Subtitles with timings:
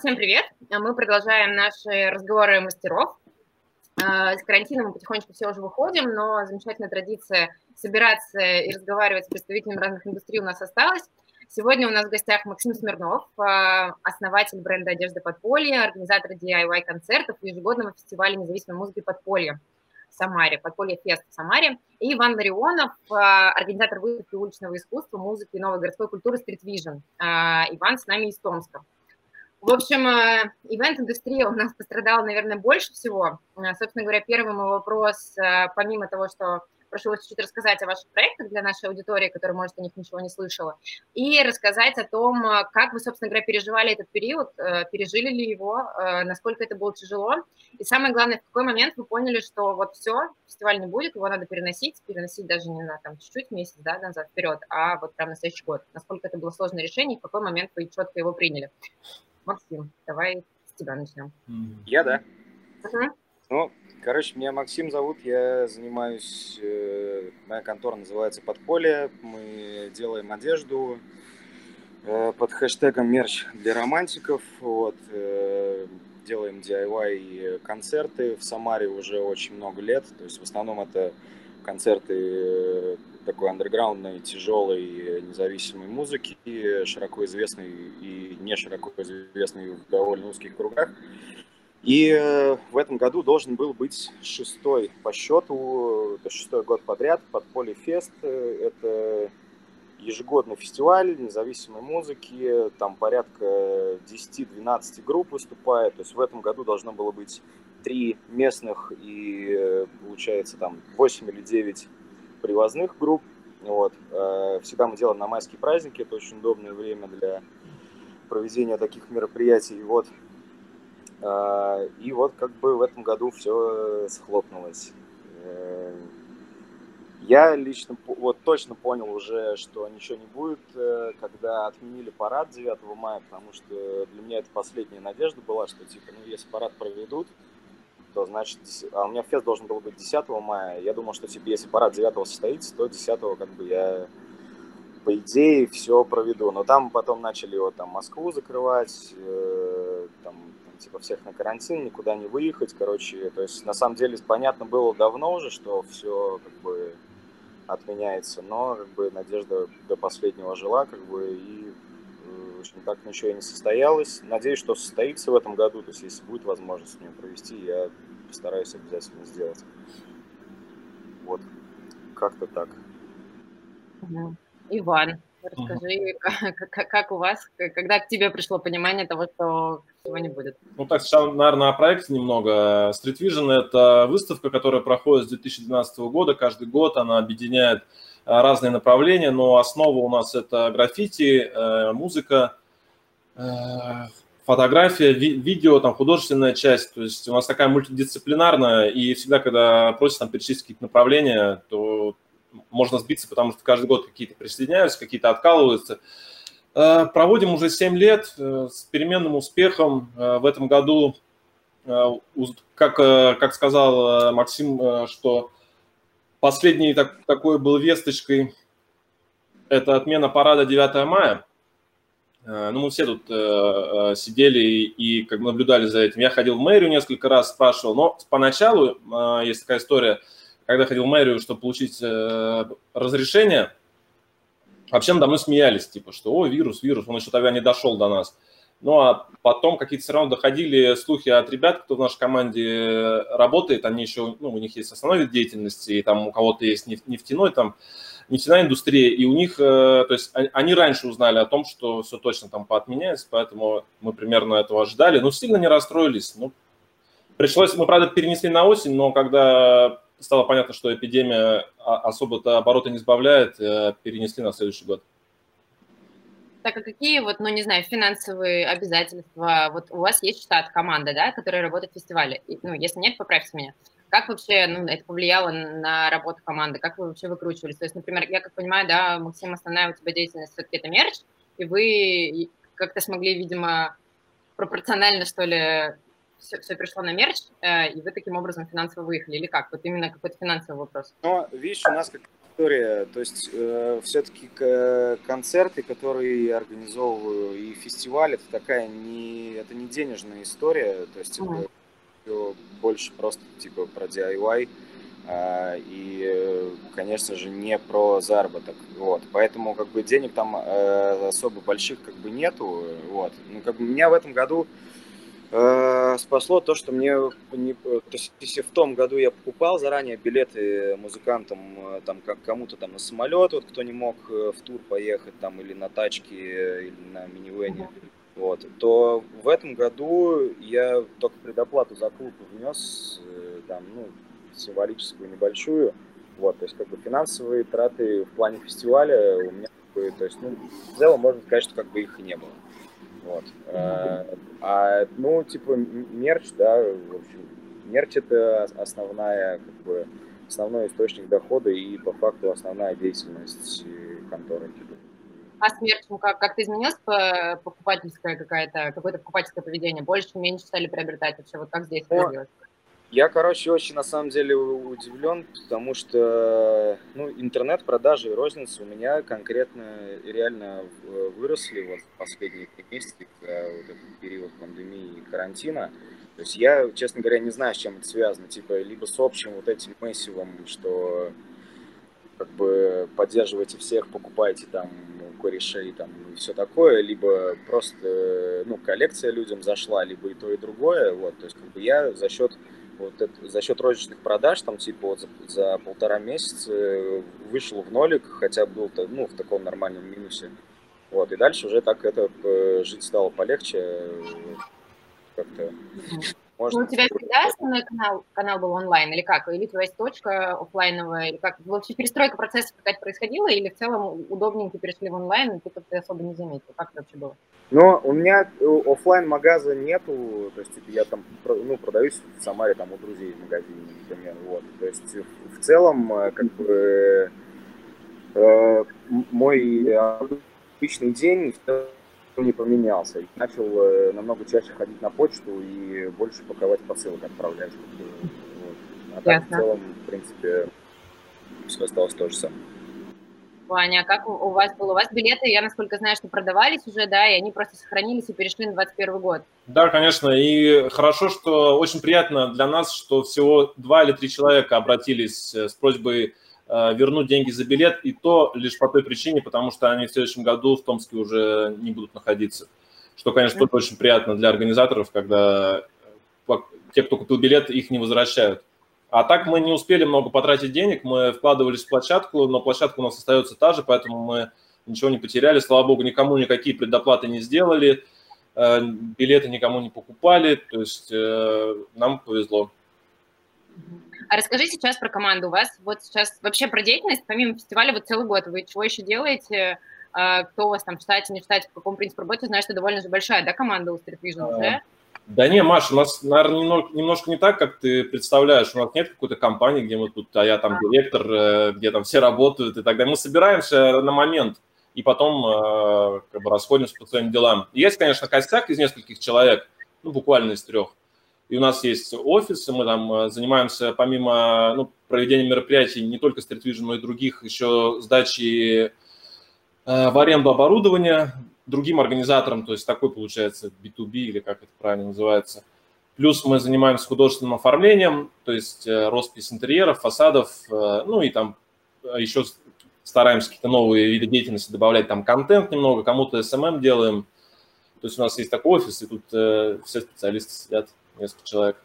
[0.00, 0.44] Всем привет!
[0.70, 3.16] Мы продолжаем наши разговоры мастеров.
[4.00, 9.28] А, с карантина мы потихонечку все уже выходим, но замечательная традиция собираться и разговаривать с
[9.28, 11.02] представителями разных индустрий у нас осталась.
[11.48, 17.48] Сегодня у нас в гостях Максим Смирнов, а, основатель бренда одежды «Подполье», организатор DIY-концертов и
[17.48, 19.58] ежегодного фестиваля независимой музыки «Подполье»
[20.10, 25.56] в Самаре, «Подполье Фест» в Самаре, и Иван Ларионов, а, организатор выставки уличного искусства, музыки
[25.56, 27.00] и новой городской культуры «Street Vision».
[27.18, 28.84] Иван с нами из Томска.
[29.60, 33.40] В общем, э, ивент-индустрия у нас пострадала, наверное, больше всего.
[33.56, 37.86] Э, собственно говоря, первый мой вопрос, э, помимо того, что прошу вас чуть-чуть рассказать о
[37.86, 40.78] ваших проектах для нашей аудитории, которая, может, о них ничего не слышала,
[41.12, 42.40] и рассказать о том,
[42.72, 44.54] как вы, собственно говоря, переживали этот период,
[44.90, 45.82] пережили ли его,
[46.24, 47.34] насколько это было тяжело,
[47.72, 50.14] и самое главное, в какой момент вы поняли, что вот все,
[50.46, 54.28] фестиваль не будет, его надо переносить, переносить даже не на там чуть-чуть месяц, да, назад,
[54.30, 55.82] вперед, а вот прям на следующий год.
[55.92, 58.70] Насколько это было сложное решение, в какой момент вы четко его приняли.
[59.48, 61.32] Максим, давай с тебя начнем.
[61.86, 62.22] Я, да?
[62.82, 63.08] Uh-huh.
[63.48, 63.72] Ну,
[64.04, 70.98] короче, меня Максим зовут, я занимаюсь, э, моя контора называется «Подполье», мы делаем одежду
[72.04, 75.86] э, под хэштегом «Мерч для романтиков», вот, э,
[76.26, 81.14] делаем DIY концерты в Самаре уже очень много лет, то есть в основном это
[81.64, 86.34] концерты такой андерграундной, тяжелой, независимой музыки,
[86.86, 87.68] широко известной
[88.00, 90.88] и не широко известной в довольно узких кругах.
[91.82, 97.20] И э, в этом году должен был быть шестой по счету, это шестой год подряд,
[97.30, 98.12] под Полифест.
[98.22, 99.30] Это
[99.98, 103.44] ежегодный фестиваль независимой музыки, там порядка
[104.06, 107.42] 10-12 групп выступает, то есть в этом году должно было быть
[107.82, 111.88] три местных и, э, получается, там 8 или 9
[112.40, 113.22] привозных групп.
[113.62, 113.92] Вот.
[114.12, 117.42] Э, всегда мы делаем на майские праздники, это очень удобное время для
[118.28, 119.82] проведения таких мероприятий.
[119.82, 120.06] Вот.
[121.22, 124.92] Э, и вот как бы в этом году все схлопнулось.
[125.42, 125.94] Э,
[127.22, 130.60] я лично вот точно понял уже, что ничего не будет,
[131.20, 136.06] когда отменили парад 9 мая, потому что для меня это последняя надежда была, что типа,
[136.06, 137.26] ну если парад проведут,
[138.14, 138.58] то значит,
[138.92, 140.80] а у меня фест должен был быть 10 мая.
[140.80, 144.06] Я думал, что типа, если парад 9 состоится, то 10 как бы я
[145.04, 146.50] по идее все проведу.
[146.50, 151.84] Но там потом начали вот там Москву закрывать, э, там, там типа всех на карантин,
[151.84, 153.30] никуда не выехать, короче.
[153.30, 156.92] То есть на самом деле понятно было давно уже, что все как бы
[157.66, 161.72] отменяется, но как бы надежда до последнего жила, как бы и
[162.80, 164.20] так ничего и не состоялось.
[164.22, 165.82] Надеюсь, что состоится в этом году.
[165.82, 167.90] То есть, если будет возможность мне провести, я
[168.26, 169.64] постараюсь обязательно сделать.
[171.24, 171.40] Вот.
[172.14, 172.68] Как-то так.
[174.70, 180.18] Иван, расскажи, как, как, как у вас, когда к тебе пришло понимание того, что всего
[180.18, 180.56] не будет?
[180.76, 182.90] Ну так, сейчас, наверное, о проекте немного.
[182.90, 186.34] Street Vision– это выставка, которая проходит с 2012 года.
[186.34, 187.82] Каждый год она объединяет
[188.28, 192.58] Э, разные направления, но основа у нас это граффити, э, музыка,
[193.38, 194.08] э,
[194.44, 196.92] фотография, видео, там художественная часть.
[196.92, 202.16] То есть у нас такая мультидисциплинарная, и всегда, когда просят там перечислить какие-то направления, то
[202.70, 206.00] можно сбиться, потому что каждый год какие-то присоединяются, какие-то откалываются.
[206.72, 210.10] Проводим уже 7 лет с переменным успехом.
[210.14, 211.16] В этом году,
[212.74, 215.50] как, как сказал Максим, что
[216.40, 218.54] Последний так, такой был весточкой,
[219.68, 221.44] это отмена парада 9 мая.
[222.48, 226.22] Э, ну, мы все тут э, э, сидели и, и как наблюдали за этим.
[226.22, 230.20] Я ходил в мэрию несколько раз, спрашивал, но поначалу э, есть такая история,
[230.64, 232.64] когда ходил в мэрию, чтобы получить э,
[232.94, 233.72] разрешение,
[234.90, 238.08] вообще надо мной смеялись, типа, что, о, вирус, вирус, он еще тогда не дошел до
[238.08, 238.34] нас.
[238.80, 243.84] Ну, а потом какие-то все равно доходили слухи от ребят, кто в нашей команде работает,
[243.84, 247.50] они еще, ну, у них есть основной вид деятельности, и там у кого-то есть нефтяной,
[247.50, 247.74] там,
[248.28, 252.18] нефтяная индустрия, и у них, э, то есть они раньше узнали о том, что все
[252.18, 256.34] точно там поотменяется, поэтому мы примерно этого ожидали, но сильно не расстроились.
[256.36, 256.52] Ну,
[257.36, 262.98] пришлось, мы, правда, перенесли на осень, но когда стало понятно, что эпидемия особо-то обороты не
[262.98, 265.02] сбавляет, э, перенесли на следующий год.
[266.62, 269.70] Так, а какие вот, ну, не знаю, финансовые обязательства?
[269.72, 272.42] Вот у вас есть штат, команда, да, которая работает в фестивале?
[272.62, 273.74] Ну, если нет, поправьте меня.
[274.10, 276.78] Как вообще ну, это повлияло на работу команды?
[276.78, 277.76] Как вы вообще выкручивались?
[277.76, 281.14] То есть, например, я как понимаю, да, Максим, основная у тебя деятельность все-таки это мерч,
[281.58, 283.96] и вы как-то смогли, видимо,
[284.56, 285.96] пропорционально, что ли,
[286.38, 289.70] все, все пришло на мерч, э, и вы таким образом финансово выехали, или как?
[289.72, 291.14] Вот именно какой-то финансовый вопрос.
[291.22, 292.22] Ну, видишь, у нас как
[292.58, 293.06] история.
[293.06, 294.48] То есть э, все-таки
[295.26, 301.06] концерты, которые организовываю, и фестиваль, это такая не, это не денежная история.
[301.12, 301.60] То есть mm-hmm.
[301.60, 301.70] это
[302.80, 304.68] больше просто типа про DIY.
[305.30, 308.76] А, и, конечно же, не про заработок.
[308.96, 309.22] Вот.
[309.32, 312.84] Поэтому как бы денег там э, особо больших как бы нету.
[313.10, 313.32] Вот.
[313.52, 314.66] Ну, как бы меня в этом году
[315.50, 317.16] Э, спасло то, что мне
[317.52, 322.42] не, то есть, если в том году я покупал заранее билеты музыкантам, э, там как
[322.42, 326.88] кому-то там на самолет, вот кто не мог в тур поехать там или на тачке,
[326.88, 327.88] или на минивене,
[328.38, 333.20] вот, то в этом году я только предоплату за клуб внес,
[333.66, 334.06] там, ну,
[334.54, 335.92] символическую небольшую,
[336.38, 340.56] вот, то есть как бы финансовые траты в плане фестиваля у меня, то есть, ну,
[340.94, 342.50] в целом можно сказать, что как бы их и не было.
[343.24, 343.44] Вот.
[343.66, 344.26] А,
[344.60, 347.48] а, ну, типа, мерч, да, в общем,
[347.86, 350.06] мерч это основная, как бы,
[350.46, 353.84] основной источник дохода и по факту основная деятельность
[354.30, 354.68] конторы.
[354.68, 354.94] Типа.
[355.60, 356.38] А с мерчем как?
[356.38, 356.96] Как-то изменилось
[357.62, 360.02] покупательское какая-то, какое-то покупательское поведение?
[360.02, 361.58] Больше, меньше стали приобретать вообще?
[361.58, 362.46] Вот как здесь ну,
[363.10, 369.22] я, короче, очень на самом деле удивлен, потому что ну, интернет-продажи и розница у меня
[369.22, 370.84] конкретно реально
[371.38, 375.90] выросли вот в последние три месяца, вот этот период пандемии и карантина.
[376.36, 378.46] То есть я, честно говоря, не знаю, с чем это связано.
[378.46, 381.32] Типа, либо с общим вот этим массивом, что
[382.36, 384.90] как бы поддерживаете всех, покупаете там
[385.40, 390.56] корешей там и все такое, либо просто, ну, коллекция людям зашла, либо и то, и
[390.56, 392.56] другое, вот, то есть как бы я за счет
[392.98, 397.92] вот это, за счет розничных продаж, там, типа, вот за, за полтора месяца вышел в
[397.92, 400.50] нолик, хотя был -то, ну, в таком нормальном минусе.
[401.10, 404.10] Вот, и дальше уже так это э, жить стало полегче,
[405.36, 405.72] как-то
[406.58, 406.80] можно...
[406.80, 409.48] Ну, у тебя всегда основной канал, канал был онлайн, или как?
[409.48, 411.56] Или у тебя есть точка офлайновая, или как?
[411.64, 415.98] Вообще перестройка процесса какая-то происходила, или в целом удобненько перешли в онлайн, и ты как-то
[415.98, 416.74] особо не заметил?
[416.76, 417.36] Как это вообще было?
[417.70, 418.50] Ну, у меня
[418.86, 423.32] офлайн магаза нету, то есть типа, я там ну, продаюсь в Самаре там у друзей
[423.32, 424.64] в магазине, например, вот.
[424.80, 427.30] То есть в целом, э, как бы,
[428.34, 428.84] э,
[429.30, 431.54] мой обычный день
[432.42, 433.24] не поменялся.
[433.36, 437.72] начал э, намного чаще ходить на почту и больше паковать посылок отправлять.
[437.72, 438.76] Вот.
[439.16, 440.68] А так в целом, в принципе,
[441.66, 442.62] все осталось то же самое.
[443.68, 444.92] Ваня, а как у вас было?
[444.92, 448.32] У вас билеты, я насколько знаю, что продавались уже, да, и они просто сохранились и
[448.32, 449.42] перешли на 21 год.
[449.66, 454.78] Да, конечно, и хорошо, что очень приятно для нас, что всего два или три человека
[454.78, 456.34] обратились э, с просьбой
[456.68, 460.42] вернуть деньги за билет, и то лишь по той причине, потому что они в следующем
[460.42, 462.68] году в Томске уже не будут находиться.
[463.16, 465.82] Что, конечно, тоже очень приятно для организаторов, когда
[466.46, 466.54] э,
[466.92, 468.62] те, кто купил билет, их не возвращают.
[469.10, 473.02] А так мы не успели много потратить денег, мы вкладывались в площадку, но площадка у
[473.02, 474.52] нас остается та же, поэтому мы
[474.86, 475.58] ничего не потеряли.
[475.58, 478.04] Слава богу, никому никакие предоплаты не сделали,
[478.54, 482.70] э, билеты никому не покупали, то есть нам повезло.
[484.28, 485.48] А расскажи сейчас про команду.
[485.48, 489.02] У вас вот сейчас вообще про деятельность, помимо фестиваля, вот целый год вы чего еще
[489.02, 489.78] делаете?
[490.12, 492.46] А, кто у вас там в штате, не в штате, по какому принципу работаете?
[492.48, 494.66] Знаю, что довольно же большая, да, команда у Street Vision уже?
[494.66, 494.82] А,
[495.28, 498.74] да не, Маша, у нас, наверное, немножко не так, как ты представляешь.
[498.74, 502.04] У нас нет какой-то компании, где мы тут, а я там директор, э, где там
[502.04, 503.10] все работают и так далее.
[503.10, 504.58] Мы собираемся на момент
[504.94, 507.68] и потом э, как бы расходимся по своим делам.
[507.74, 509.68] Есть, конечно, костяк из нескольких человек,
[510.02, 510.94] ну, буквально из трех
[511.48, 516.40] и у нас есть офис, мы там э, занимаемся помимо ну, проведения мероприятий не только
[516.40, 518.90] Street Vision, но и других еще сдачи э,
[519.84, 521.34] в аренду оборудования
[521.66, 525.64] другим организаторам, то есть такой получается B2B или как это правильно называется.
[526.16, 531.56] Плюс мы занимаемся художественным оформлением, то есть э, роспись интерьеров, фасадов, ну и там
[532.18, 532.44] еще
[533.04, 537.26] стараемся какие-то новые виды деятельности добавлять, там контент немного, кому-то SMM делаем.
[538.02, 540.88] То есть у нас есть такой офис, и тут все специалисты сидят
[541.18, 541.76] несколько человек.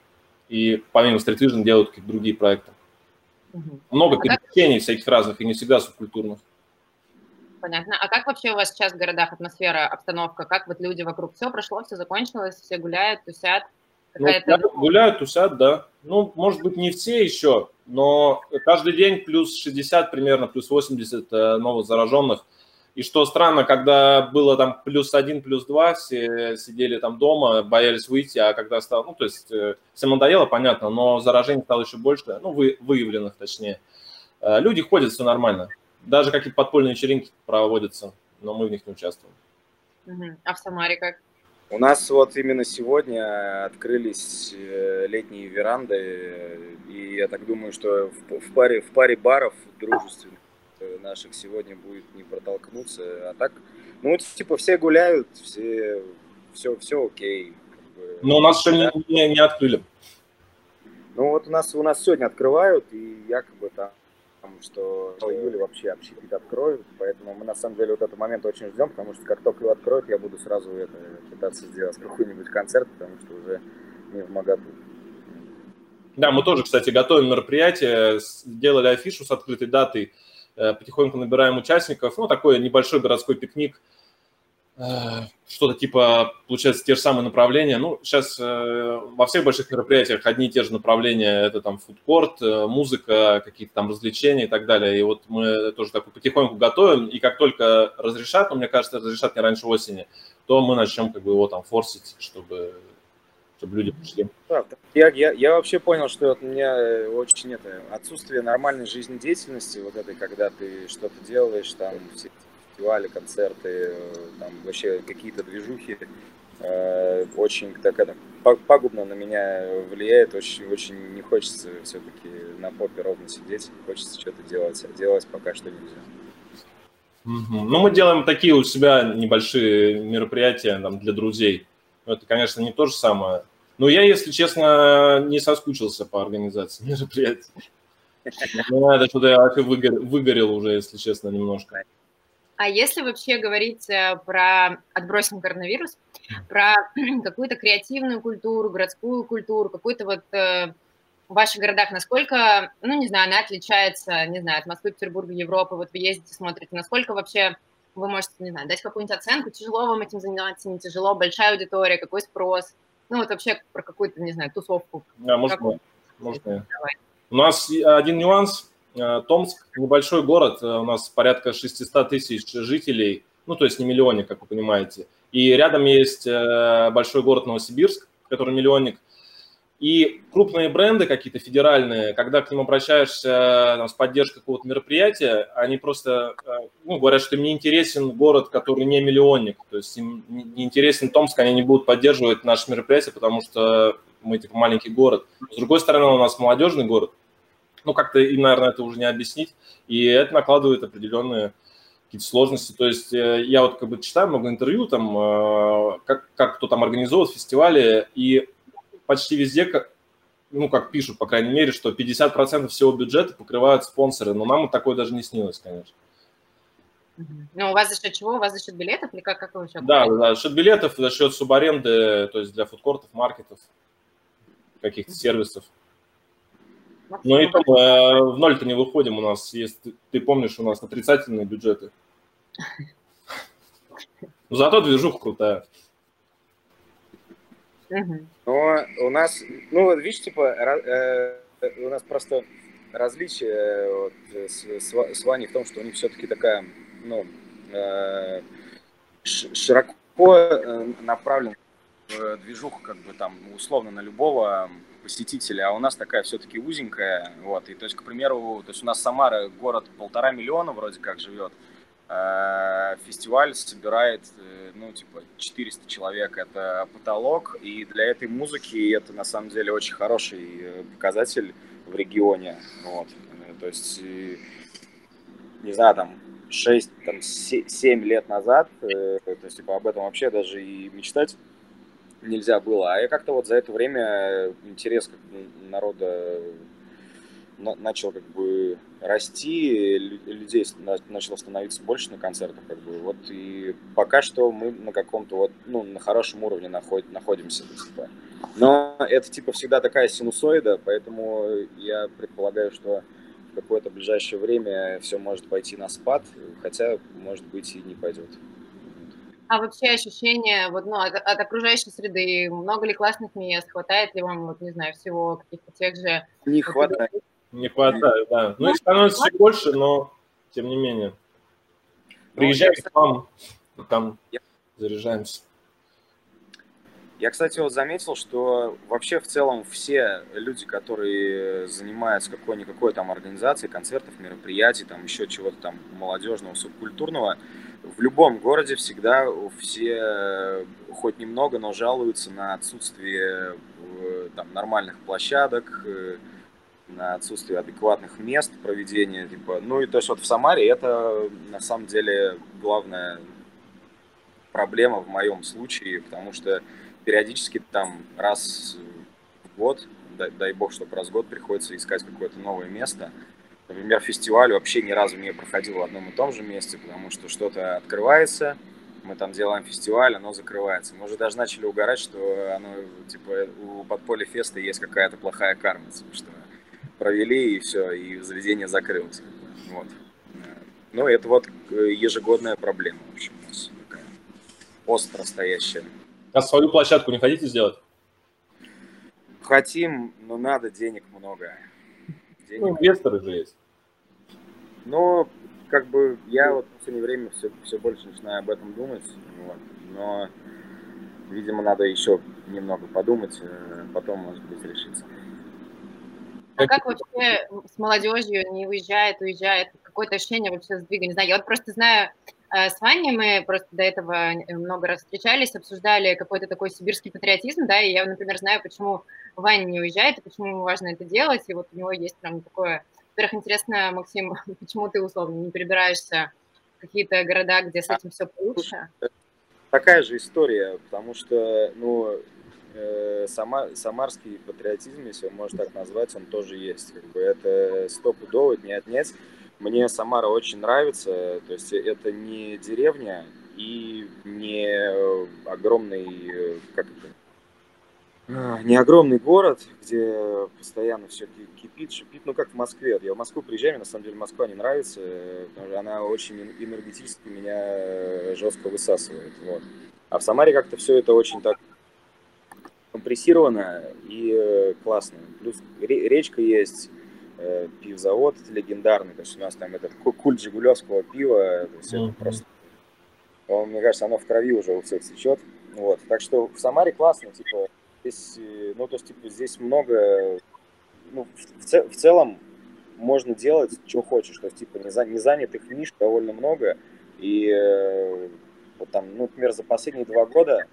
[0.49, 2.71] И помимо Street Vision делают какие-то другие проекты.
[3.53, 3.79] Угу.
[3.91, 4.83] Много а пересечений как...
[4.83, 6.39] всяких разных, и не всегда субкультурных.
[7.61, 7.95] Понятно.
[7.97, 10.43] А как вообще у вас сейчас в городах атмосфера, обстановка?
[10.43, 11.33] Как вот люди вокруг?
[11.35, 13.63] Все прошло, все закончилось, все гуляют, тусят?
[14.19, 14.29] Ну,
[14.75, 15.87] гуляют, тусят, да.
[16.03, 21.57] Ну, может быть, не все еще, но каждый день плюс 60 примерно, плюс 80 э,
[21.57, 22.45] новых зараженных.
[22.95, 28.07] И что странно, когда было там плюс один, плюс два, все сидели там дома, боялись
[28.07, 31.97] выйти, а когда стало, ну, то есть э, всем надоело, понятно, но заражений стало еще
[31.97, 33.79] больше, ну, вы, выявленных точнее.
[34.41, 35.69] Э, люди ходят, все нормально.
[36.03, 39.33] Даже какие-то подпольные вечеринки проводятся, но мы в них не участвуем.
[40.43, 41.15] А в Самаре как?
[41.71, 48.53] У нас вот именно сегодня открылись э, летние веранды, и я так думаю, что в
[48.53, 50.42] паре, в паре баров дружественных
[51.01, 53.29] наших сегодня будет не протолкнуться.
[53.29, 53.51] А так,
[54.01, 56.03] ну, типа, все гуляют, все,
[56.53, 57.53] все, все окей.
[58.21, 59.83] Но у нас еще не, не, не открыли.
[61.15, 63.91] Ну, вот у нас, у нас сегодня открывают, и якобы там
[64.63, 68.69] что в июле вообще общепит откроют, поэтому мы на самом деле вот этот момент очень
[68.71, 70.97] ждем, потому что как только его откроют, я буду сразу это
[71.29, 73.61] пытаться сделать какой-нибудь концерт, потому что уже
[74.13, 74.63] не в Магаду.
[76.15, 80.13] Да, мы тоже, кстати, готовим мероприятие, сделали афишу с открытой датой,
[80.55, 83.81] потихоньку набираем участников, ну, такой небольшой городской пикник–
[84.75, 87.77] Э, что-то типа, получается, те же самые направления.
[87.77, 91.45] Ну, сейчас э, во всех больших мероприятиях одни и те же направления.
[91.45, 94.99] Это там фудкорт, э, музыка, какие-то там развлечения и так далее.
[94.99, 97.07] И вот мы тоже так потихоньку готовим.
[97.07, 100.07] И как только разрешат, ну, мне кажется, разрешат не раньше осени,
[100.47, 102.73] то мы начнем как бы его там форсить, чтобы,
[103.63, 104.27] чтобы люди пришли.
[104.93, 110.15] Я, я, я вообще понял, что у меня очень это, отсутствие нормальной жизнедеятельности, вот этой,
[110.15, 112.29] когда ты что-то делаешь, там все
[112.69, 113.95] фестивали, концерты,
[114.39, 115.97] там вообще какие-то движухи,
[116.59, 118.15] э, очень так это
[118.67, 122.29] пагубно на меня влияет, очень, очень не хочется все-таки
[122.59, 126.01] на попе ровно сидеть, хочется что-то делать, а делать пока что нельзя.
[127.23, 131.65] Ну, мы делаем такие у себя небольшие мероприятия там, для друзей.
[132.05, 133.43] Это, конечно, не то же самое.
[133.77, 137.51] Но я, если честно, не соскучился по организации мероприятий.
[138.69, 141.83] Ну, это что-то я выгорел уже, если честно, немножко.
[142.55, 145.97] А если вообще говорить э, про, отбросим коронавирус,
[146.47, 146.75] про
[147.23, 150.73] какую-то креативную культуру, городскую культуру, какую-то вот э,
[151.27, 155.75] в ваших городах, насколько, ну, не знаю, она отличается, не знаю, от Москвы, Петербурга, Европы,
[155.75, 157.57] вот вы ездите, смотрите, насколько вообще
[157.95, 161.97] вы можете, не знаю, дать какую-нибудь оценку, тяжело вам этим заниматься, не тяжело, большая аудитория,
[161.97, 162.73] какой спрос,
[163.13, 165.03] ну, вот вообще про какую-то, не знаю, тусовку.
[165.17, 165.79] Да, можно,
[166.19, 166.65] можно.
[167.29, 173.23] У нас один нюанс, Э, Томск небольшой город, э, у нас порядка 600 тысяч жителей,
[173.47, 175.07] ну, то есть не миллионник, как вы понимаете.
[175.31, 178.99] И рядом есть э, большой город Новосибирск, который миллионник.
[179.83, 185.77] И крупные бренды какие-то федеральные, когда к ним обращаешься там, с поддержкой какого-то мероприятия, они
[185.77, 186.35] просто
[186.85, 189.57] ну, говорят, что им не интересен город, который не миллионник.
[189.69, 194.37] То есть им не интересен Томск, они не будут поддерживать наше мероприятие, потому что мы
[194.37, 195.25] типа маленький город.
[195.51, 197.11] С другой стороны, у нас молодежный город–
[197.85, 199.53] ну, как-то им, наверное, это уже не объяснить,
[199.87, 201.53] и это накладывает определенные
[202.05, 202.73] какие-то сложности.
[202.73, 206.67] То есть э, я вот как бы читаю много интервью, там, э, как, как кто
[206.67, 208.47] там организовывает фестивали, и
[209.05, 209.91] почти везде, как,
[210.51, 214.95] ну, как пишут, по крайней мере, что 50% всего бюджета покрывают спонсоры, но нам такое
[214.95, 215.95] даже не снилось, конечно.
[217.17, 218.35] Ну, у вас за счет чего?
[218.35, 219.81] У вас за счет билетов или как, как вы вообще?
[219.81, 223.59] Да, да, за счет билетов, за счет субаренды, то есть для фудкортов, маркетов,
[224.81, 225.63] каких-то сервисов.
[227.23, 229.19] Но и там э, в ноль-то не выходим.
[229.19, 229.79] У нас есть,
[230.09, 231.91] ты помнишь, у нас отрицательные бюджеты.
[234.49, 235.65] Но зато движуха крутая.
[238.45, 241.39] Но у нас, ну, видишь, типа, э,
[241.77, 242.43] у нас просто
[242.91, 244.13] различие вот,
[244.49, 246.65] с, с, с Ваней в том, что у них все-таки такая,
[247.03, 247.25] ну,
[247.71, 248.41] э,
[249.23, 249.95] широко
[250.35, 251.55] э, направлена
[252.43, 254.69] движуха, как бы там, условно, на любого
[255.01, 258.83] посетителя, а у нас такая все-таки узенькая, вот, и то есть, к примеру, то есть
[258.83, 261.51] у нас Самара город полтора миллиона вроде как живет,
[263.05, 269.23] фестиваль собирает, э, ну, типа, 400 человек, это потолок, и для этой музыки это, на
[269.23, 271.53] самом деле, очень хороший э, показатель
[271.87, 274.01] в регионе, вот, э, то есть,
[275.63, 276.19] не знаю, там,
[276.49, 281.35] 6, там, 7 лет назад, то есть, типа, об этом вообще даже и мечтать
[282.21, 282.93] нельзя было.
[282.93, 285.09] А я как-то вот за это время интерес
[285.69, 286.41] народа
[287.57, 290.65] начал как бы расти, людей
[291.09, 295.51] начало становиться больше на концертах, как бы, вот, и пока что мы на каком-то вот,
[295.65, 298.09] ну, на хорошем уровне наход, находимся, типа.
[298.55, 303.03] Но это, типа, всегда такая синусоида, поэтому я предполагаю, что
[303.51, 306.23] в какое-то ближайшее время все может пойти на спад,
[306.61, 308.29] хотя, может быть, и не пойдет.
[309.47, 314.21] А вообще ощущение вот, ну, от, от окружающей среды, много ли классных мест, хватает ли
[314.21, 316.25] вам, вот, не знаю, всего каких-то тех же...
[316.45, 317.11] Не хватает.
[317.53, 318.55] Не хватает, да.
[318.57, 320.11] Ну, их становится все больше, но
[320.51, 321.13] тем не менее.
[322.33, 323.27] Приезжайте к вам,
[323.89, 324.17] там
[324.77, 325.41] заряжаемся.
[327.19, 333.71] Я, кстати, вот заметил, что вообще в целом все люди, которые занимаются какой-никакой там организацией,
[333.71, 337.37] концертов, мероприятий, там еще чего-то там молодежного, субкультурного,
[337.83, 339.27] в любом городе всегда
[339.59, 343.55] все хоть немного, но жалуются на отсутствие
[343.99, 346.17] э, там, нормальных площадок, э,
[346.87, 351.59] на отсутствие адекватных мест проведения, типа, ну и то есть вот в Самаре это на
[351.59, 353.19] самом деле главная
[354.51, 356.61] проблема в моем случае, потому что
[357.05, 358.77] периодически там раз
[359.43, 359.87] в год,
[360.17, 363.11] дай, дай бог, чтобы раз в год приходится искать какое-то новое место.
[363.67, 367.29] Например, фестиваль вообще ни разу не проходил в одном и том же месте, потому что
[367.29, 368.57] что-то открывается,
[369.03, 370.95] мы там делаем фестиваль, оно закрывается.
[370.95, 372.75] Мы уже даже начали угорать, что оно,
[373.07, 376.27] типа, у подполья феста есть какая-то плохая карма, типа, что
[377.03, 379.21] провели, и все, и заведение закрылось.
[379.71, 379.87] Вот.
[380.93, 384.05] Ну, это вот ежегодная проблема, в общем, у нас такая
[384.85, 385.83] остро стоящая.
[386.31, 387.75] А свою площадку не хотите сделать?
[389.41, 391.51] Хотим, но надо денег много.
[392.47, 392.61] Денег.
[392.61, 393.55] Ну, инвесторы же есть.
[394.85, 395.27] Но,
[395.69, 399.03] как бы, я вот в последнее время все, все больше начинаю об этом думать,
[399.45, 399.57] вот,
[399.93, 400.29] но,
[401.29, 405.05] видимо, надо еще немного подумать, э, потом, может быть, решиться.
[406.63, 409.69] А как вообще с молодежью не уезжает, уезжает?
[409.81, 411.05] Какое-то ощущение вообще сдвига?
[411.05, 412.09] Не знаю, я вот просто знаю,
[412.55, 417.65] э, с Ваней мы просто до этого много раз встречались, обсуждали какой-то такой сибирский патриотизм,
[417.67, 419.03] да, и я, например, знаю, почему
[419.35, 422.41] Ваня не уезжает и почему ему важно это делать, и вот у него есть прям
[422.41, 422.83] такое...
[423.11, 426.31] Во-первых, интересно, Максим, почему ты, условно, не перебираешься
[426.77, 428.89] в какие-то города, где с этим все лучше?
[429.69, 432.21] Такая же история, потому что, ну, э,
[433.27, 436.93] сама, самарский патриотизм, если он можно так назвать, он тоже есть.
[436.93, 439.13] Как бы это стопудово, не отнять.
[439.59, 443.25] Мне Самара очень нравится, то есть это не деревня
[443.55, 444.67] и не
[445.45, 447.13] огромный, как это,
[448.29, 451.27] а, не огромный город, где постоянно все
[451.61, 452.99] кипит, шипит, ну как в Москве.
[453.01, 454.99] Я в Москву приезжаю, мне на самом деле Москва не нравится,
[455.49, 459.33] потому что она очень энергетически меня жестко высасывает.
[459.45, 459.61] Вот.
[460.09, 461.57] А в Самаре как-то все это очень так
[462.93, 465.17] компрессировано и э, классно.
[465.39, 466.89] Плюс речка есть,
[467.39, 472.09] э, пивзавод легендарный, то есть у нас там этот культ жигулевского пива, то есть mm-hmm.
[472.09, 472.45] это просто,
[473.47, 475.39] он, мне кажется, оно в крови уже у всех течет.
[475.73, 475.99] Вот.
[476.07, 477.67] Так что в Самаре классно, типа,
[478.01, 480.37] здесь, э, ну, то есть, типа, здесь много,
[481.11, 482.37] ну, в, цел, в целом
[482.97, 486.77] можно делать, что хочешь, то есть, типа, незанятых ниш довольно много,
[487.17, 488.29] и
[488.77, 490.67] вот там, ну, например, за последние два года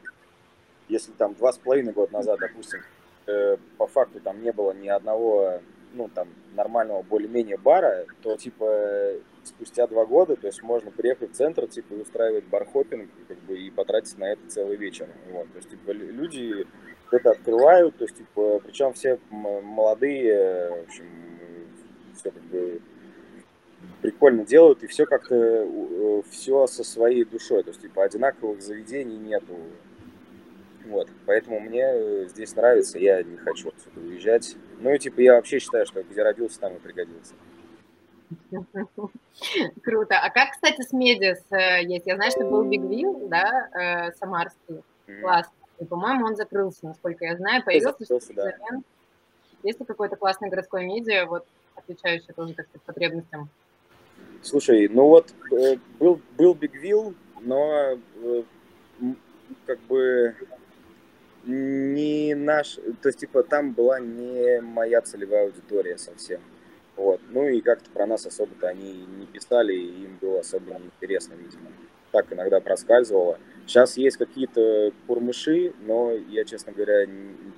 [0.90, 2.80] если там два с половиной года назад, допустим,
[3.26, 5.60] э, по факту там не было ни одного,
[5.94, 11.34] ну, там, нормального более-менее бара, то, типа, спустя два года, то есть можно приехать в
[11.34, 15.08] центр, типа, и устраивать бархопинг, как бы, и потратить на это целый вечер.
[15.30, 16.66] Вот, то есть, типа, люди
[17.10, 21.04] это открывают, то есть, типа, причем все молодые, в общем,
[22.16, 22.80] все как бы
[24.02, 29.16] прикольно делают, и все как-то, э, все со своей душой, то есть, типа, одинаковых заведений
[29.16, 29.56] нету.
[30.90, 34.56] Вот, поэтому мне э, здесь нравится, я не хочу отсюда уезжать.
[34.80, 37.34] Ну и типа я вообще считаю, что где родился, там и пригодился.
[39.82, 40.18] Круто.
[40.18, 42.06] А как, кстати, с Медис э, есть?
[42.06, 44.82] Я знаю, что был Big Wheel, да, э, самарский.
[45.20, 45.46] Класс.
[45.78, 47.64] И, по-моему, он закрылся, насколько я знаю.
[47.64, 48.52] Появился закрылся, да.
[49.62, 51.44] Есть ли какое-то классное городское медиа, вот,
[51.76, 53.48] отвечающее тоже, сказать, потребностям?
[54.42, 55.32] Слушай, ну вот
[56.00, 57.98] был, был Big Wheel, но
[59.66, 60.34] как бы
[61.44, 66.40] не наш, то есть, типа, там была не моя целевая аудитория совсем.
[66.96, 67.20] Вот.
[67.30, 71.70] Ну и как-то про нас особо-то они не писали, и им было особо неинтересно, видимо.
[72.12, 73.38] Так иногда проскальзывало.
[73.66, 77.06] Сейчас есть какие-то курмыши, но я, честно говоря,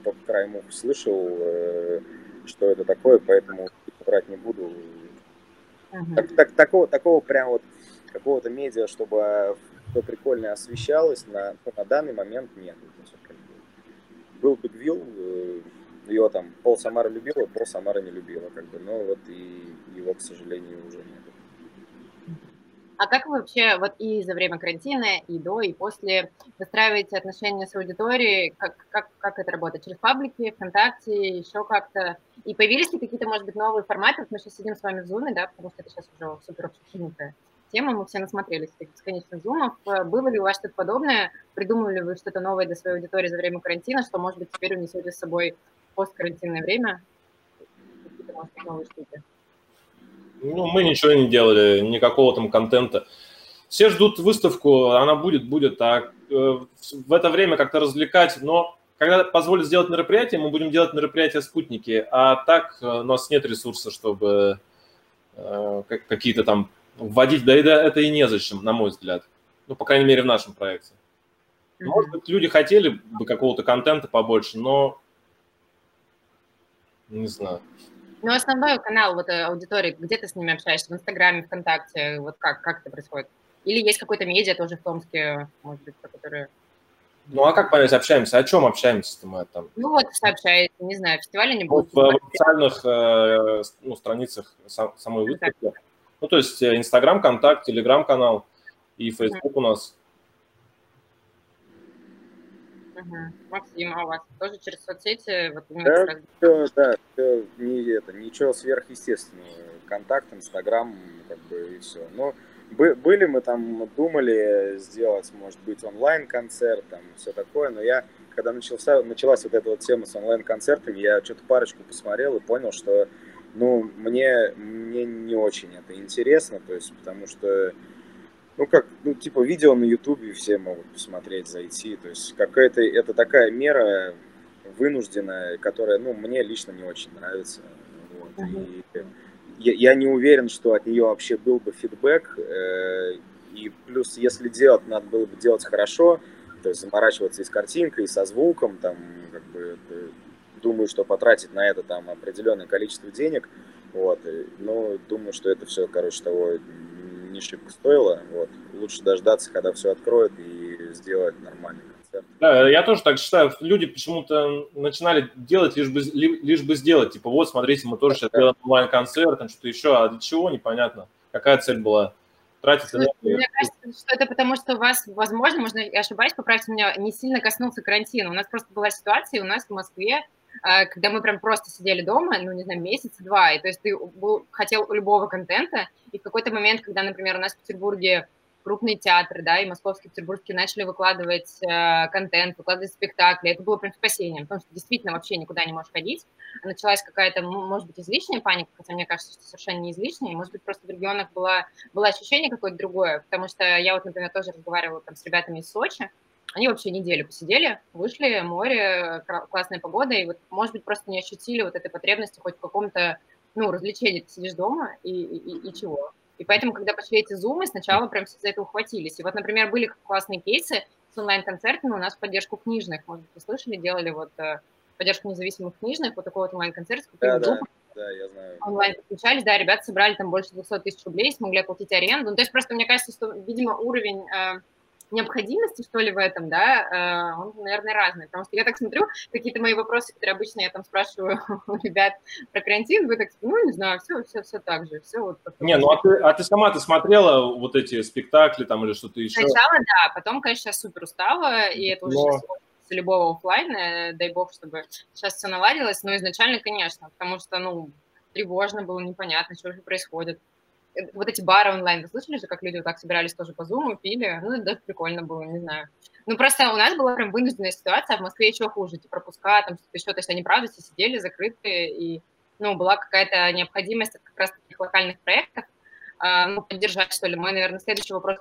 [0.05, 2.01] только краем уха слышал, э,
[2.45, 3.69] что это такое, поэтому
[4.05, 4.73] брать не буду.
[5.91, 6.15] Uh-huh.
[6.15, 7.63] Так, так, такого, такого прям вот
[8.13, 9.57] какого-то медиа, чтобы
[9.93, 12.77] что прикольно освещалось, на, на данный момент нет
[14.43, 15.61] был Бигвилл, э,
[16.09, 20.13] его там пол Самара любила, пол Самара не любила, как бы, но вот и его,
[20.15, 21.23] к сожалению, уже нет.
[22.99, 27.67] А как вы вообще вот и за время карантина, и до, и после выстраиваете отношения
[27.67, 28.55] с аудиторией?
[28.57, 29.85] Как, как, как это работает?
[29.85, 32.19] Через паблики, ВКонтакте, еще как-то?
[32.45, 34.27] И появились ли какие-то, может быть, новые форматы?
[34.31, 37.35] Мы сейчас сидим с вами в Zoom, да, потому что это сейчас уже супер общепринятая
[37.73, 39.73] тема, мы все насмотрелись этих бесконечных зумов.
[39.87, 41.33] Э, было ли у вас что-то подобное?
[41.55, 44.77] Придумали ли вы что-то новое для своей аудитории за время карантина, что, может быть, теперь
[44.77, 45.57] унесете с собой
[45.95, 47.03] посткарантинное время?
[50.43, 53.07] Ну, мы ничего не делали, никакого там контента.
[53.69, 59.25] Все ждут выставку, она будет, будет, а э, в это время как-то развлекать, но когда
[59.25, 63.91] позволят сделать мероприятие, мы будем делать мероприятия спутники, а так э, у нас нет ресурса,
[63.91, 64.59] чтобы
[66.09, 69.25] какие-то там вводить, да и да, это и незачем, на мой взгляд.
[69.67, 70.93] Ну, по крайней мере, в нашем проекте.
[71.81, 75.01] Может быть, люди хотели бы какого-то контента побольше, но
[77.09, 77.61] не знаю.
[78.23, 80.91] Ну, основной канал вот э, аудитории, где ты с ними общаешься?
[80.91, 82.21] В Инстаграме, ВКонтакте?
[82.21, 83.29] Вот как, как это происходит?
[83.65, 86.49] Или есть какой-то медиа тоже в Томске, может быть, про.
[87.27, 88.39] Ну, а как понять, общаемся?
[88.39, 89.69] О чем общаемся-то мы там?
[89.77, 91.93] Ну, вот сообщаете, не знаю, фестиваля не будет.
[91.93, 95.73] В, в официальных э, ну, страницах сам, самой выставки.
[96.23, 98.47] Ну, то есть э, Инстаграм, Контакт, Телеграм-канал
[98.97, 99.97] и Фейсбук у нас.
[102.95, 103.17] Угу.
[103.51, 105.53] Максим, а у вас тоже через соцсети?
[105.53, 106.23] Вот да, как...
[106.37, 109.49] все, да, все, не, это, ничего сверхъестественного.
[109.87, 110.97] Контакт, Инстаграм,
[111.29, 112.07] как бы и все.
[112.15, 112.35] Но
[112.71, 119.03] были мы там, думали сделать, может быть, онлайн-концерт, там, все такое, но я, когда начался,
[119.03, 123.09] началась вот эта вот тема с онлайн-концертами, я что-то парочку посмотрел и понял, что,
[123.55, 127.73] ну, мне, мне не очень это интересно, то есть, потому что
[128.57, 133.15] ну как, ну типа видео на ютубе все могут посмотреть, зайти, то есть какая-то, это
[133.15, 134.15] такая мера
[134.79, 137.61] вынужденная, которая, ну, мне лично не очень нравится,
[138.19, 138.83] вот, и
[139.59, 143.15] я, я не уверен, что от нее вообще был бы фидбэк, э,
[143.55, 146.21] и плюс, если делать, надо было бы делать хорошо,
[146.63, 148.97] то есть заморачиваться и с картинкой, и со звуком, там,
[149.31, 149.79] как бы,
[150.63, 153.49] думаю, что потратить на это там определенное количество денег,
[153.93, 154.21] вот,
[154.59, 156.59] но думаю, что это все, короче, того
[157.33, 158.23] не шибко стоило.
[158.31, 158.49] Вот.
[158.75, 162.25] Лучше дождаться, когда все откроют и сделать нормальный концерт.
[162.41, 163.53] Да, я тоже так считаю.
[163.61, 167.13] Люди почему-то начинали делать лишь бы, лишь бы сделать.
[167.13, 168.39] Типа, вот, смотрите, мы тоже сейчас да.
[168.39, 169.97] делаем онлайн-концерт, там что-то еще.
[169.97, 171.09] А для чего, непонятно.
[171.33, 172.15] Какая цель была?
[172.61, 173.39] Тратить энергию.
[173.39, 177.11] Мне кажется, что это потому, что у вас, возможно, можно, я ошибаюсь, поправьте меня, не
[177.11, 178.31] сильно коснулся карантина.
[178.31, 180.21] У нас просто была ситуация, у нас в Москве
[180.61, 184.47] когда мы прям просто сидели дома, ну, не знаю, месяц-два, и то есть ты был,
[184.51, 188.29] хотел любого контента, и в какой-то момент, когда, например, у нас в Петербурге
[188.63, 193.93] крупные театры, да, и московские, петербургские начали выкладывать э, контент, выкладывать спектакли, это было прям
[193.93, 196.27] спасением, потому что действительно вообще никуда не можешь ходить.
[196.63, 200.63] Началась какая-то, может быть, излишняя паника, хотя мне кажется, что совершенно не излишняя, может быть,
[200.63, 205.01] просто в регионах было, было ощущение какое-то другое, потому что я вот, например, тоже разговаривала
[205.01, 206.11] там с ребятами из Сочи,
[206.55, 211.63] они вообще неделю посидели, вышли, море, классная погода, и вот, может быть, просто не ощутили
[211.63, 213.19] вот этой потребности хоть в каком-то,
[213.55, 214.21] ну, развлечении.
[214.21, 216.13] Ты сидишь дома, и, и, и чего?
[216.39, 219.19] И поэтому, когда пошли эти зумы, сначала прям все за это ухватились.
[219.19, 223.07] И вот, например, были классные кейсы с онлайн-концертами у нас в поддержку книжных.
[223.07, 224.61] Может быть, вы слышали, делали вот э,
[224.99, 227.05] поддержку независимых книжных, вот такой вот онлайн-концерт.
[227.21, 227.61] Да, да,
[227.95, 228.59] да, я знаю.
[228.63, 232.31] Онлайн подключались, да, ребята собрали там больше 200 тысяч рублей, смогли оплатить аренду.
[232.31, 234.61] Ну, то есть просто мне кажется, что, видимо, уровень э,
[235.13, 238.27] необходимости, что ли, в этом, да, э, он, наверное, разный.
[238.27, 242.15] Потому что я так смотрю, какие-то мои вопросы, которые обычно я там спрашиваю у ребят
[242.53, 245.39] про карантин, вы так, ну, не знаю, все, все, все так же, все вот.
[245.61, 249.21] Не, ну, а ты, а ты сама, ты смотрела вот эти спектакли там или что-то
[249.21, 249.41] еще?
[249.41, 252.41] Сначала, да, потом, конечно, я супер устала, и это уже Но...
[252.91, 257.91] любого офлайна, дай бог, чтобы сейчас все наладилось, но изначально, конечно, потому что, ну,
[258.33, 260.41] тревожно было, непонятно, что же происходит
[261.15, 263.97] вот эти бары онлайн, вы слышали же, как люди вот так собирались тоже по зуму,
[263.97, 264.41] пили?
[264.43, 265.89] Ну, это даже прикольно было, не знаю.
[266.27, 269.63] Ну, просто у нас была прям вынужденная ситуация, а в Москве еще хуже, типа пропуска,
[269.63, 272.23] там что-то еще, то есть они, правда, все сидели закрытые, и,
[272.59, 275.65] ну, была какая-то необходимость как раз таких локальных проектов,
[276.19, 277.37] а, ну, поддержать, что ли.
[277.37, 278.39] Мой, наверное, следующий вопрос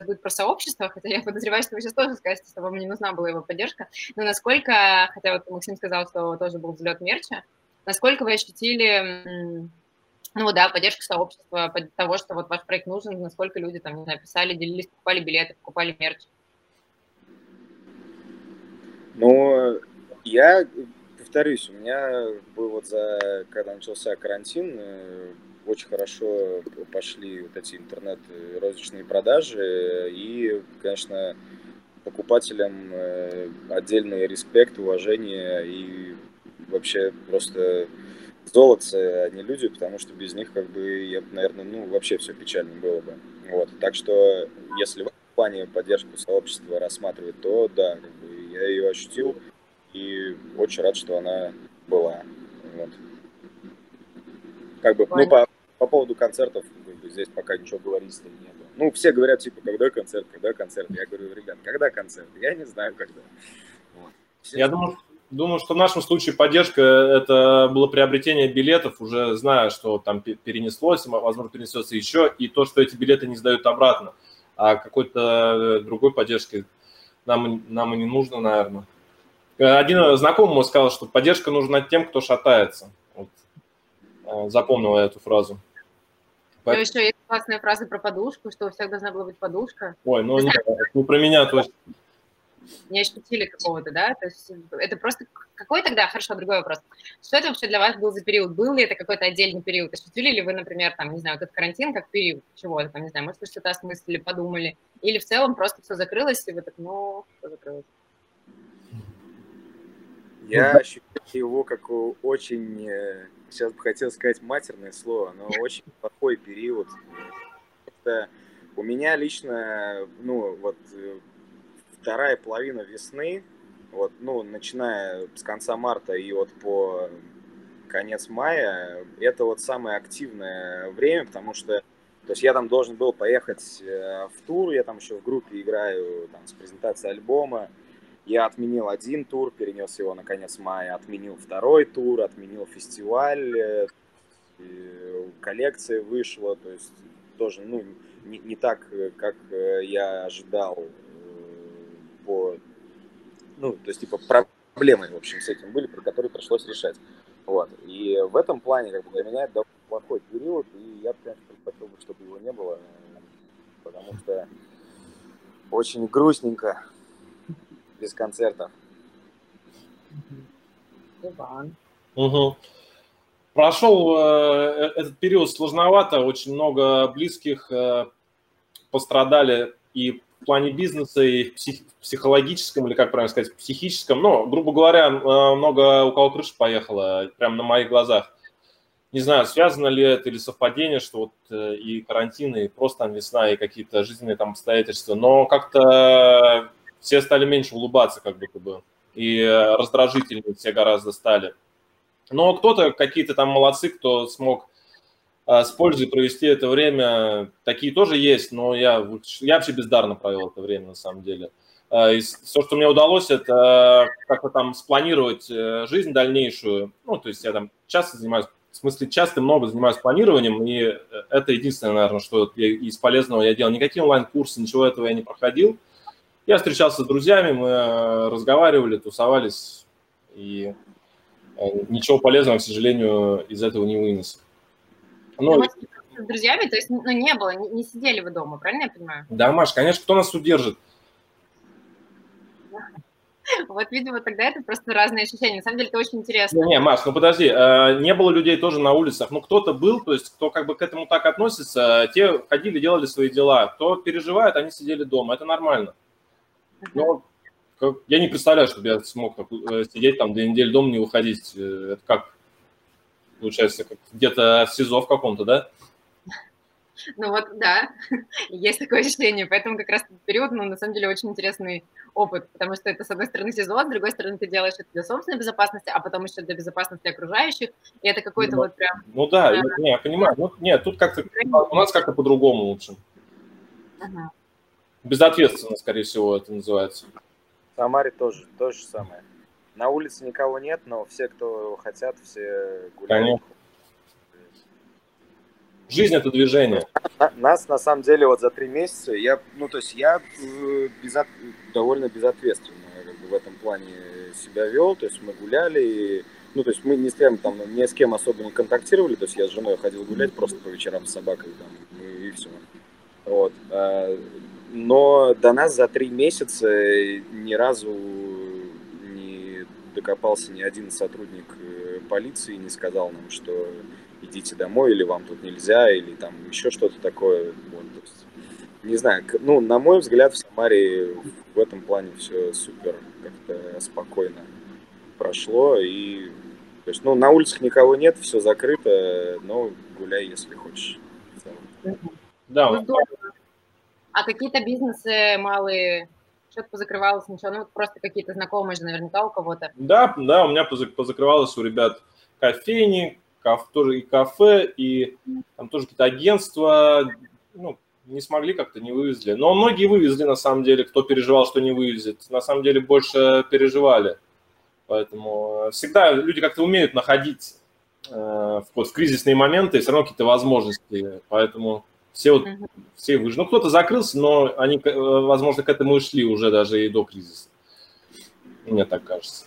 [0.00, 3.12] будет про сообщество, хотя я подозреваю, что вы сейчас тоже скажете, что вам не нужна
[3.12, 7.44] была его поддержка, но насколько, хотя вот Максим сказал, что тоже был взлет мерча,
[7.86, 9.70] насколько вы ощутили
[10.34, 14.20] ну да, поддержка сообщества, того, что вот ваш проект нужен, насколько люди там, не знаю,
[14.20, 16.22] писали, делились, покупали билеты, покупали мерч.
[19.14, 19.78] Ну,
[20.24, 20.66] я
[21.18, 25.32] повторюсь, у меня был вот за, когда начался карантин, э,
[25.66, 31.36] очень хорошо пошли вот эти интернет-розничные продажи, и, конечно,
[32.04, 36.16] покупателям э, отдельный респект, уважение и
[36.68, 37.86] вообще просто
[38.52, 42.34] золотцы, а не люди, потому что без них, как бы, я, наверное, ну, вообще все
[42.34, 43.14] печально было бы.
[43.50, 43.68] Вот.
[43.80, 49.36] Так что, если в плане поддержку сообщества рассматривать, то да, как бы, я ее ощутил
[49.92, 51.52] и очень рад, что она
[51.86, 52.22] была.
[52.76, 52.90] Вот.
[54.82, 55.46] Как бы, ну, по,
[55.78, 58.68] по поводу концертов, как бы, здесь пока ничего говорить не было.
[58.76, 60.88] Ну, все говорят, типа, когда концерт, когда концерт.
[60.90, 62.28] Я говорю, ребят, когда концерт?
[62.40, 63.20] Я не знаю, когда.
[63.96, 64.12] Вот.
[64.52, 64.96] я думаю,
[65.32, 71.06] Думаю, что в нашем случае поддержка– это было приобретение билетов, уже зная, что там перенеслось,
[71.06, 74.12] возможно, перенесется еще, и то, что эти билеты не сдают обратно.
[74.56, 76.66] А какой-то другой поддержки
[77.24, 78.84] нам, нам и не нужно, наверное.
[79.56, 82.90] Один знакомый мой сказал, что поддержка нужна тем, кто шатается.
[83.14, 83.28] Вот.
[84.26, 85.58] Э, запомнила эту фразу.
[86.66, 89.94] Ну, еще есть классная фраза про подушку, что у всех должна была быть подушка.
[90.04, 91.72] Ой, ну нет, не про меня точно.
[92.90, 96.78] Не ощутили какого-то, да, то есть это просто какой тогда, хорошо, другой вопрос,
[97.22, 100.30] что это вообще для вас был за период, был ли это какой-то отдельный период, ощутили
[100.30, 103.40] ли вы, например, там, не знаю, этот карантин как период чего-то, там, не знаю, может,
[103.40, 107.48] вы что-то осмыслили, подумали, или в целом просто все закрылось, и вы так, ну, все
[107.48, 107.84] закрылось?
[110.48, 111.88] Я ощущаю его как
[112.22, 116.88] очень, э, сейчас бы хотел сказать матерное слово, но очень плохой период.
[117.86, 118.28] Это
[118.76, 121.20] у меня лично, ну, вот э,
[122.02, 123.44] вторая половина весны,
[123.92, 127.08] вот, ну, начиная с конца марта и вот по
[127.88, 131.80] конец мая, это вот самое активное время, потому что,
[132.26, 135.60] то есть я там должен был поехать э, в тур, я там еще в группе
[135.60, 137.70] играю там, с презентацией альбома,
[138.24, 143.86] я отменил один тур, перенес его на конец мая, отменил второй тур, отменил фестиваль, э,
[145.40, 146.92] коллекция вышла, то есть
[147.36, 147.84] тоже, ну,
[148.24, 150.84] не, не так, как э, я ожидал
[152.26, 152.56] по,
[153.58, 154.18] ну, то есть, типа,
[154.74, 156.96] проблемы, в общем, с этим были, которые пришлось решать.
[157.46, 157.70] Вот.
[157.86, 161.42] И в этом плане, как бы, для меня это довольно плохой период, и я, конечно,
[161.48, 162.78] предпочел бы, чтобы его не было,
[163.84, 164.48] потому что
[165.70, 166.84] очень грустненько
[168.00, 168.70] без концертов.
[172.14, 172.56] Угу.
[173.54, 178.06] Прошел э, этот период сложновато, очень много близких э,
[178.90, 184.20] пострадали и в плане бизнеса и псих, психологическом, или как правильно сказать, психическом.
[184.20, 188.36] Но, грубо говоря, э, много у кого крыша поехала, прямо на моих глазах.
[189.12, 193.12] Не знаю, связано ли это или совпадение, что вот э, и карантин, и просто там
[193.12, 198.82] весна, и какие-то жизненные там обстоятельства, но как-то все стали меньше улыбаться, как будто бы,
[199.14, 199.44] и
[199.78, 201.54] раздражительнее все гораздо стали.
[202.30, 204.68] Но кто-то, какие-то там молодцы, кто смог
[205.46, 207.50] с пользой провести это время.
[207.64, 209.06] Такие тоже есть, но я,
[209.40, 211.50] я вообще бездарно провел это время на самом деле.
[211.92, 216.90] А, и все, что мне удалось, это как-то там спланировать э, жизнь дальнейшую.
[217.04, 220.98] Ну, то есть я там часто занимаюсь, в смысле часто много занимаюсь планированием, и э,
[221.28, 223.70] это единственное, наверное, что из полезного я делал.
[223.70, 225.76] Никакие онлайн-курсы, ничего этого я не проходил.
[226.46, 229.84] Я встречался с друзьями, мы э, разговаривали, тусовались,
[230.34, 230.72] и
[231.90, 234.41] ничего полезного, к сожалению, из этого не вынес.
[235.38, 238.90] Ну, с друзьями, то есть ну, не было, не, не сидели вы дома, правильно я
[238.90, 239.26] понимаю?
[239.30, 240.76] Да, Маш, конечно, кто нас удержит?
[243.68, 245.56] Вот, видимо, тогда это просто разные ощущения.
[245.56, 246.58] На самом деле это очень интересно.
[246.58, 249.30] Не, не Маш, ну подожди, э, не было людей тоже на улицах.
[249.30, 253.06] Ну, кто-то был, то есть кто как бы к этому так относится, те ходили, делали
[253.06, 253.66] свои дела.
[253.66, 255.34] Кто переживает, они сидели дома.
[255.34, 255.94] Это нормально.
[256.94, 257.22] Но
[258.06, 261.52] я не представляю, чтобы я смог э, сидеть там две недели дома, не уходить.
[261.56, 262.31] Э, это как?
[263.42, 265.68] Получается, как где-то в СИЗО в каком-то, да?
[267.16, 267.90] Ну вот, да,
[268.48, 272.48] есть такое ощущение, поэтому как раз этот период, ну, на самом деле, очень интересный опыт,
[272.52, 275.38] потому что это, с одной стороны, СИЗО, с другой стороны, ты делаешь это для собственной
[275.38, 277.70] безопасности, а потом еще для безопасности окружающих,
[278.02, 279.02] и это какой-то ну, вот прям...
[279.12, 279.62] Ну да, да.
[279.78, 282.94] не, я понимаю, ну, нет, тут как-то, у нас как-то по-другому лучше.
[283.98, 284.30] Ага.
[285.02, 287.06] Безответственно, скорее всего, это называется.
[287.72, 289.24] В Самаре тоже, то же самое.
[289.74, 293.08] На улице никого нет, но все, кто хотят, все гуляют.
[293.08, 293.46] Конечно.
[295.88, 296.86] Жизнь это движение.
[297.36, 301.26] Нас на самом деле вот за три месяца я, ну то есть я э, безот...
[301.74, 303.92] довольно безответственно как бы, в этом плане
[304.34, 307.58] себя вел, то есть мы гуляли, и, ну то есть мы ни с кем там
[307.74, 310.68] ни с кем особо не контактировали, то есть я с женой ходил гулять просто по
[310.68, 312.48] вечерам с собакой там и, и все.
[313.26, 313.52] Вот.
[313.70, 314.18] А,
[314.72, 317.94] но до нас за три месяца ни разу
[319.94, 323.68] докопался ни один сотрудник э, полиции, не сказал нам, что
[324.22, 327.52] идите домой, или вам тут нельзя, или там еще что-то такое.
[327.72, 328.26] Вот, то есть,
[328.82, 331.14] не знаю, ну, на мой взгляд, в Самаре
[331.54, 334.42] в этом плане все супер как-то спокойно
[335.18, 336.30] прошло, и
[336.84, 340.98] то есть, ну, на улицах никого нет, все закрыто, но гуляй, если хочешь.
[342.48, 342.70] Да.
[342.70, 342.96] Ну,
[344.12, 346.08] а какие-то бизнесы малые
[346.52, 349.72] что-то позакрывалось, ничего, ну, просто какие-то знакомые же наверняка у кого-то.
[349.74, 352.02] Да, да, у меня позакрывалось у ребят
[352.38, 355.16] кофейни, каф, тоже и кафе, и
[355.56, 357.10] там тоже какие-то агентства,
[357.54, 359.32] ну, не смогли как-то, не вывезли.
[359.32, 362.28] Но многие вывезли, на самом деле, кто переживал, что не вывезет.
[362.30, 364.18] На самом деле больше переживали.
[364.86, 367.54] Поэтому всегда люди как-то умеют находить
[368.10, 371.22] э, вот, в кризисные моменты все равно какие-то возможности.
[371.28, 372.68] Поэтому все, вот, uh-huh.
[372.94, 373.40] все выжили.
[373.40, 377.04] Ну, кто-то закрылся, но они, э, возможно, к этому и шли уже даже и до
[377.04, 377.48] кризиса.
[378.66, 379.46] Мне так кажется.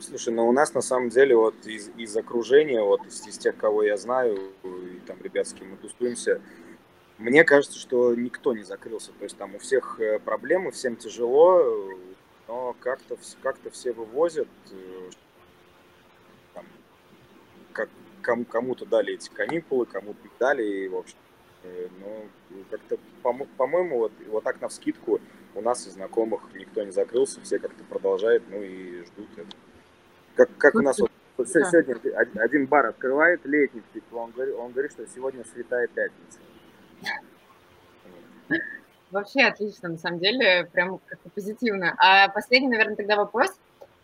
[0.00, 3.56] Слушай, ну у нас на самом деле вот из, из окружения, вот из, из тех,
[3.56, 6.40] кого я знаю, и там ребят, с кем мы тусуемся,
[7.18, 9.12] мне кажется, что никто не закрылся.
[9.18, 11.62] То есть там у всех э, проблемы, всем тяжело,
[12.48, 14.48] но как-то как все вывозят.
[14.70, 15.10] Э,
[16.54, 16.64] там,
[17.72, 17.90] как,
[18.22, 21.16] кому, кому-то дали эти каникулы, кому-то дали, и, в общем,
[21.64, 22.98] э, ну, как-то,
[23.56, 25.20] по-моему, вот, вот так на вскидку
[25.54, 29.56] у нас из знакомых никто не закрылся, все как-то продолжают, ну и ждут это.
[30.36, 34.72] Как, как у нас вот, вот сегодня один бар открывает летний, типа, он говорит, он
[34.72, 36.38] говорит, что сегодня святая пятница.
[39.10, 41.96] Вообще отлично, на самом деле, прям как-то позитивно.
[41.98, 43.50] А последний, наверное, тогда вопрос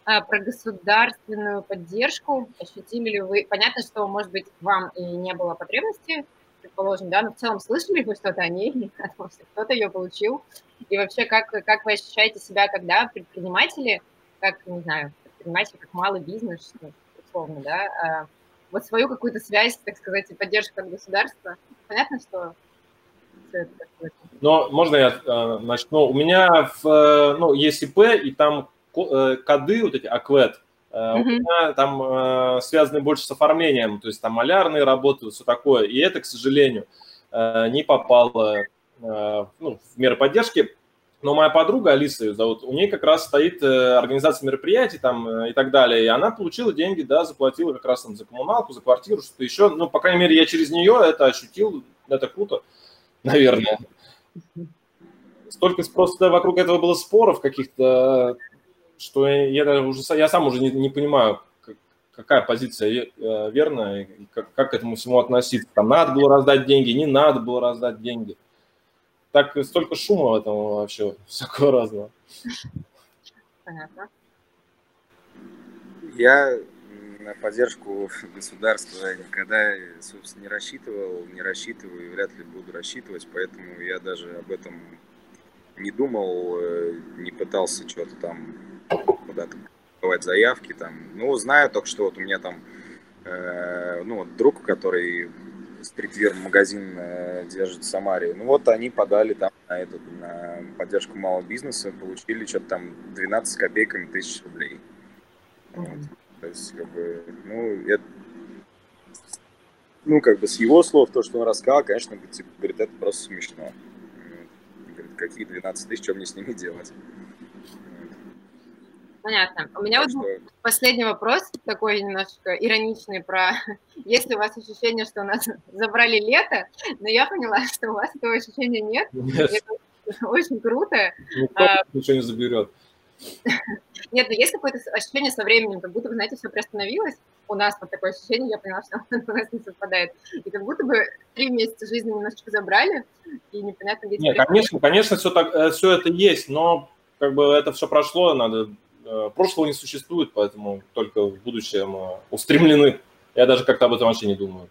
[0.04, 2.48] а, про государственную поддержку.
[2.60, 3.46] Ощутили ли вы?
[3.48, 6.24] Понятно, что, может быть, вам и не было потребности,
[6.66, 8.90] предположим, да, но в целом слышали вы что-то о ней,
[9.52, 10.42] кто-то ее получил?
[10.90, 14.02] И вообще, как, как вы ощущаете себя, когда предприниматели,
[14.40, 16.72] как, не знаю, предприниматели, как малый бизнес,
[17.24, 18.26] условно, да, а,
[18.70, 21.56] вот свою какую-то связь, так сказать, и поддержку от государства.
[21.88, 22.54] Понятно, что
[24.40, 26.06] но можно я э, начну?
[26.06, 30.60] У меня в, э, ну, есть ИП, и там э, коды, вот эти АКВЭД,
[30.96, 35.44] э, у меня там э, связаны больше с оформлением, то есть там малярные работы, все
[35.44, 35.84] такое.
[35.84, 36.86] И это, к сожалению,
[37.32, 38.66] э, не попало э,
[39.00, 40.74] ну, в меры поддержки.
[41.22, 45.26] Но моя подруга, Алиса ее зовут, у нее как раз стоит э, организация мероприятий там
[45.26, 46.04] э, и так далее.
[46.04, 49.68] И она получила деньги, да, заплатила как раз там за коммуналку, за квартиру, что-то еще.
[49.70, 52.62] Ну, по крайней мере, я через нее это ощутил, это круто
[53.24, 53.78] наверное.
[55.48, 58.36] Столько просто вокруг этого было споров каких-то,
[58.98, 61.40] что я, уже, я сам уже не, не понимаю,
[62.16, 65.68] какая позиция э, верная и как, как к этому всему относиться.
[65.74, 68.36] Там надо было раздать деньги, не надо было раздать деньги.
[69.32, 72.10] Так столько шума в этом вообще, всякого разного.
[73.64, 74.08] Понятно.
[76.14, 76.58] Я
[77.20, 83.80] на поддержку государства никогда, собственно, не рассчитывал, не рассчитываю и вряд ли буду рассчитывать, поэтому
[83.80, 84.80] я даже об этом
[85.76, 89.56] не думал, э, не пытался что-то там куда-то
[90.00, 90.94] подавать заявки там.
[91.14, 92.60] Ну, знаю только, что вот у меня там,
[93.24, 95.30] э, ну, вот друг, который
[95.82, 101.16] стритвер магазин э, держит в Самаре, ну вот они подали там на, этот, на поддержку
[101.16, 104.80] малого бизнеса, получили что-то там 12 копейками тысяч рублей.
[105.74, 105.98] Вот.
[106.40, 108.02] То есть, как бы, ну, это,
[110.04, 113.24] ну, как бы с его слов, то, что он рассказал, конечно, типа, говорит, это просто
[113.24, 113.72] смешно.
[114.88, 116.92] Говорит, какие 12 тысяч, что мне с ними делать?
[119.26, 119.68] Понятно.
[119.74, 120.40] У меня так вот что...
[120.62, 123.54] последний вопрос, такой немножко ироничный, про
[124.04, 126.68] есть ли у вас ощущение, что у нас забрали лето,
[127.00, 129.08] но я поняла, что у вас этого ощущения нет.
[129.12, 129.50] нет.
[130.06, 131.12] Это очень круто.
[131.36, 132.70] Никто а, ничего не заберет.
[134.12, 137.16] Нет, но есть какое-то ощущение со временем, как будто бы, знаете, все приостановилось.
[137.48, 140.12] У нас вот такое ощущение, я поняла, что у нас не совпадает.
[140.44, 143.02] И как будто бы три месяца жизни немножечко забрали,
[143.50, 147.54] и непонятно, где Нет, конечно, конечно, все, так, э, все это есть, но как бы
[147.54, 148.68] это все прошло, надо...
[149.08, 151.96] Э, прошлого не существует, поэтому только в будущем
[152.30, 152.98] устремлены.
[153.36, 154.68] Я даже как-то об этом вообще не думаю.